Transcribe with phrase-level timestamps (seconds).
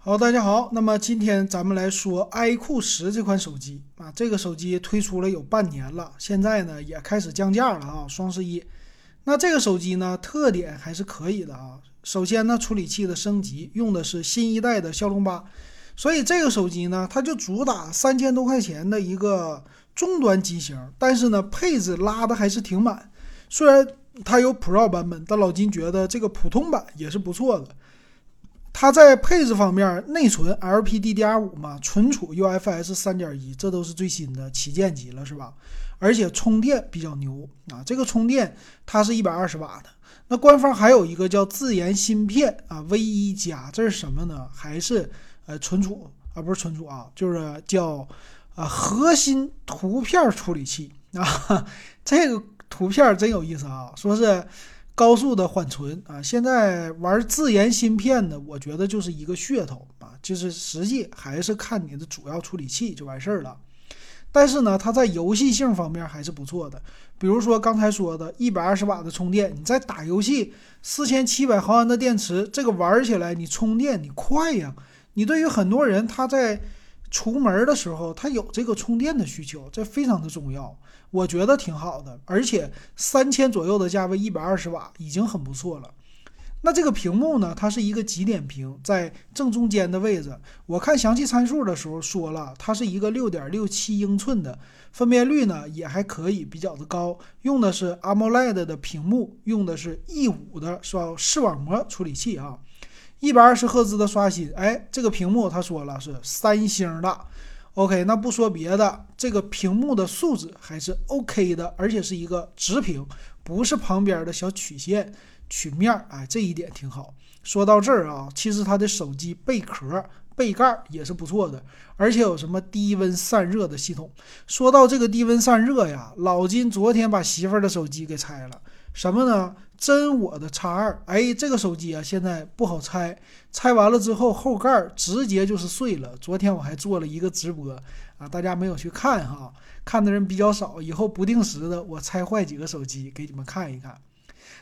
[0.00, 8.64] 好，大家好，那么今天咱们来说 iQOO 十这款手机啊，这个手机推出了有半年了，现在呢也开始降价了啊，双十一。
[9.24, 11.80] 那这个手机呢，特点还是可以的啊。
[12.04, 15.44] 首先呢，处理器的升级用的是新一代的骁龙八，
[15.96, 19.64] 所以这个手机呢，它就主打三千多块钱的一个
[19.96, 23.10] 中端机型，但是呢，配置拉的还是挺满。
[23.50, 23.84] 虽然
[24.24, 27.66] 它有 Pro 版本，但老金觉得这个普通版也是不错的。
[28.80, 35.52] 它在配置方面，内存 LPDDR5 嘛，存储 UFS 3.1，这都是最新的旗舰级了，是吧？
[35.98, 38.56] 而且充电比较牛啊，这个充电
[38.86, 39.90] 它是一百二十瓦的。
[40.28, 44.46] 那官方还有一个叫自研芯片啊，V 一加，这是什么呢？
[44.54, 45.10] 还是
[45.46, 46.40] 呃存储啊？
[46.40, 48.06] 不是存储啊，就是叫
[48.54, 51.66] 啊核心图片处理器啊。
[52.04, 52.40] 这个
[52.70, 54.46] 图片真有意思啊，说是。
[54.98, 63.56] 高速的缓存啊，现在玩自研芯片的，我觉得就是一个噱头啊，就是实际还是看你的主要处理器就完事儿了。
[64.32, 66.82] 但是呢，它在游戏性方面还是不错的，
[67.16, 74.74] 比如说刚才说的一百二十瓦的充电，你在打游戏，四千七百毫安的电池，这个玩起来你充电你快呀。
[75.14, 76.60] 你对于很多人他在
[77.10, 80.78] 出门的时候，它有这个充电的需求，这非常的重要。
[81.10, 85.94] 我觉得挺好的，而且三千左右的价位，一百二十瓦已经很不错了。
[86.60, 87.54] 那这个屏幕呢？
[87.56, 90.36] 它是一个极点屏，在正中间的位置。
[90.66, 94.58] 我看详细参数的时候说了，它是一个六点六七英寸的，
[94.90, 97.16] 分辨率呢也还可以，比较的高。
[97.42, 102.58] 用的是 AMOLED 的屏幕，用的是 E 五的是吧视网膜处理器啊，
[103.20, 104.52] 一百二十赫兹的刷新。
[104.54, 107.20] 哎，这个屏幕他说了是三星的。
[107.74, 113.06] OK，那不说别的，这个屏幕的素质还是 OK 的，而且是一个直屏，
[113.44, 115.12] 不是旁边的小曲线
[115.48, 117.14] 曲面，哎，这一点挺好。
[117.44, 121.62] 说到这儿啊，其实它的手机背壳、背盖也是不错的，
[121.96, 124.10] 而且有什么低温散热的系统。
[124.48, 128.60] 说到这个低温散热呀，老金昨天把媳妇儿的手机给拆了。
[128.98, 129.54] 什么呢？
[129.76, 133.16] 真我的叉二，哎，这个手机啊，现在不好拆，
[133.52, 136.16] 拆完了之后后盖直接就是碎了。
[136.20, 137.72] 昨天我还做了一个直播
[138.16, 139.52] 啊，大家没有去看哈，
[139.84, 140.82] 看的人比较少。
[140.82, 143.96] 以后不定时的我拆坏几个手机给你们看一看。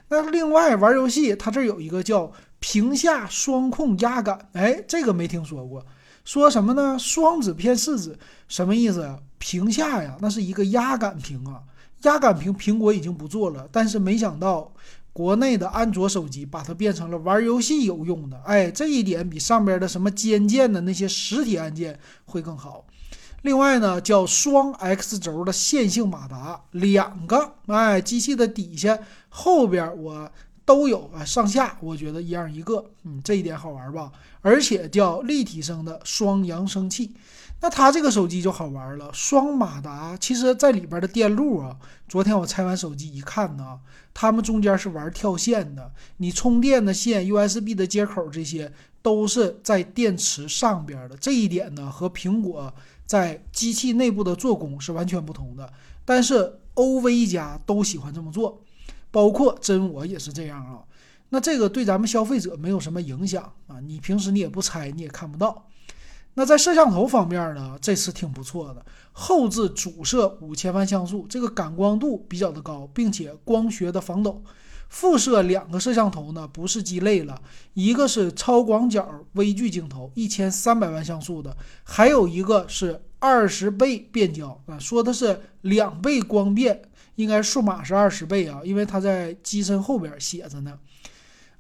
[0.09, 2.31] 那另外玩游戏，它这有一个叫
[2.61, 5.83] 屏下双控压感，哎，这个没听说过。
[6.27, 6.99] 说什么呢？
[6.99, 8.19] 双指偏四指，
[8.49, 9.19] 什么意思？
[9.39, 11.63] 屏下呀，那是一个压感屏啊。
[12.03, 14.73] 压感屏，苹果已经不做了，但是没想到
[15.13, 18.41] 国内的安卓手机把它变成了玩游戏有用的。
[18.45, 22.85] 哎，这一点比上边的什么尖键的那些实体按键会更好。
[23.43, 30.31] 另外呢，叫双 X 轴的线性马达，两个，哎，机器的底下、后边我
[30.65, 34.11] 都有啊，上下我觉得一样一个，嗯，这一点好玩吧？
[34.43, 37.13] 而且叫立体声的双扬声器。
[37.61, 43.81] 那它这个手机就好玩了，双马达，其实在里边的电路啊，昨天我拆完手机一看呢，
[44.13, 52.73] 它们中间是玩跳线的，你充电的线、USB 的接口这些都是在电池上边的，这一点呢和苹果
[53.07, 55.73] 在机器内部的做工是完全不同的。
[56.05, 58.63] 但是 OV 家都喜欢这么做，
[59.11, 60.85] 包括真我也是这样啊。
[61.31, 65.67] 那这个对咱们消费者没有什么影响啊，你平时你也不拆，你也看不到。
[66.39, 68.85] 那在摄像头方面呢，这次挺不错的。
[69.13, 74.43] 后置主摄五千万像素，这个感光度比较的高，并且光学的防抖。
[74.91, 77.41] 副摄两个摄像头呢，不是鸡肋了，
[77.73, 86.83] 一个是超广角微距镜头，一千三百万像素的，还有一个是二十倍变焦啊，说的是两倍光变，
[87.15, 90.79] 应该数码是二十倍啊，因为它在机身后边写着呢。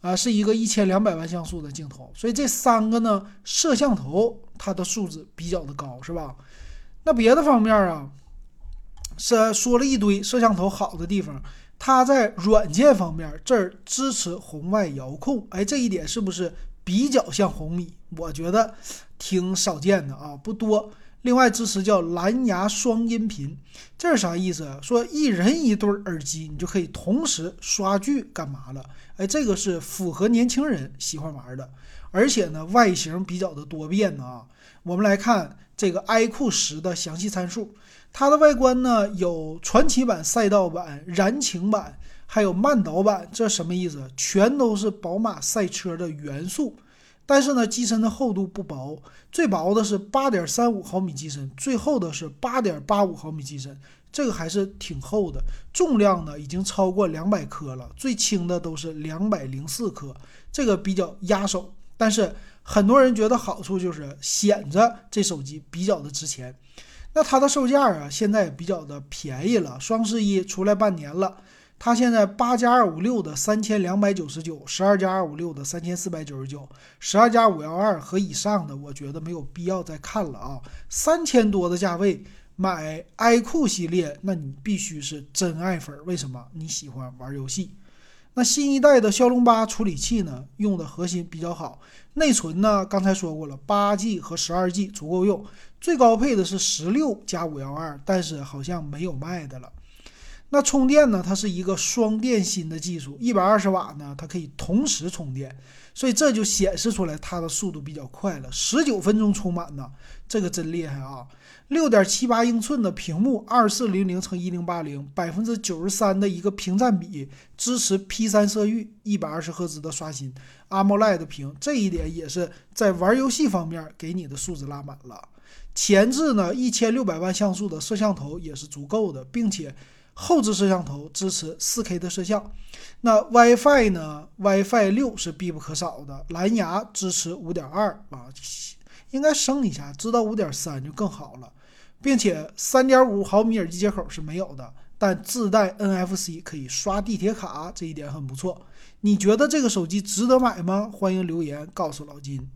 [0.03, 6.35] 啊，是一个一千两百万像素的镜头，所以这三个呢，摄像头它的素质比较的高，是吧？
[7.05, 8.11] 那别的方面啊，
[9.17, 11.43] 是说了一堆摄像头好的地方，
[11.79, 17.95] 它在软件方面这儿支持红外遥控，哎，这一点是不是比较像红米？
[18.17, 18.75] 我觉得
[19.19, 20.91] 挺少见的啊，不多。
[21.23, 23.59] 另外支持叫蓝牙双音频，
[23.99, 24.79] 这是啥意思啊？
[24.81, 28.85] 说一人一对耳机，你就可以同时刷剧干嘛了？
[29.17, 31.69] 哎，这个是符合年轻人喜欢玩的，
[32.13, 34.45] 而且呢，外形比较的多变呢啊。
[34.85, 37.75] 我们来看这个 iQOO 十的详细参数，
[38.13, 44.09] 它的外观呢有传奇版、赛道版、燃情版，还有慢导版，这什么意思？
[44.17, 46.77] 全都是宝马赛车的元素。
[47.27, 49.03] 但是呢，机身的厚度不薄，
[49.33, 53.77] 最薄的是八点三五毫米机身，最厚的是八点八五毫米机身，
[54.13, 55.43] 这个还是挺厚的。
[55.73, 60.15] 重量呢已经超过两百克了，最轻的都是两百零四克，
[60.53, 61.75] 这个比较压手。
[61.97, 66.57] 但是很多人觉得好处就是显着这手机比较的值钱。
[67.15, 69.81] 那它的售价啊，现在也比较的便宜了。
[69.81, 71.39] 双十一出来半年了，
[71.79, 76.69] 它现在八加二五六的三千两百九十九，十二加二五六的三千四百九十九，
[76.99, 80.61] 十二加五幺二和以上的，我觉得没有必要再看了啊。
[80.89, 82.25] 三千多的价位
[82.57, 85.95] 买 iQOO 系列，那你必须是真爱粉。
[86.07, 86.47] 为什么？
[86.55, 87.71] 你喜欢玩游戏。
[88.33, 91.81] 那新一代的骁龙八处理器呢，用的核心比较好，
[92.15, 95.45] 内存呢，刚才说过了，八 G 和十二 G 足够用，
[95.81, 99.73] 最高配的是十六加五幺二，但是好像没有卖的了。
[100.51, 105.55] 那充电呢，它是一个双电芯的技术，一百二十瓦呢，它可以同时充电，
[105.93, 109.91] 所以这就显示出来它的速度比较快了，十九分钟充满呢，
[110.29, 111.27] 这个真厉害啊！
[111.69, 120.33] 六点七八英寸的屏幕，二四零零乘一零八零，百分之九十三的一个屏占比，支持 P 三色域，一百二十赫兹的刷新
[120.69, 125.21] ，AMOLED 屏，这一点也是在玩游戏方面给你的素质拉满了。
[125.75, 129.75] 前置呢，一千六百万像素的摄像头也是足够的，并且
[130.19, 132.51] 后置摄像头支持四 K 的摄像。
[133.03, 138.27] 那 WiFi 呢？WiFi 六是必不可少的，蓝牙支持五点二啊，
[139.11, 141.53] 应该升一下，知道五点三就更好了。
[142.01, 148.67] 并且三点五毫米耳机接口是没有的，但自带 NFC 可以刷地铁卡，这一点很不错。
[149.03, 150.91] 你觉得这个手机值得买吗？
[150.93, 152.49] 欢迎留言告诉老金。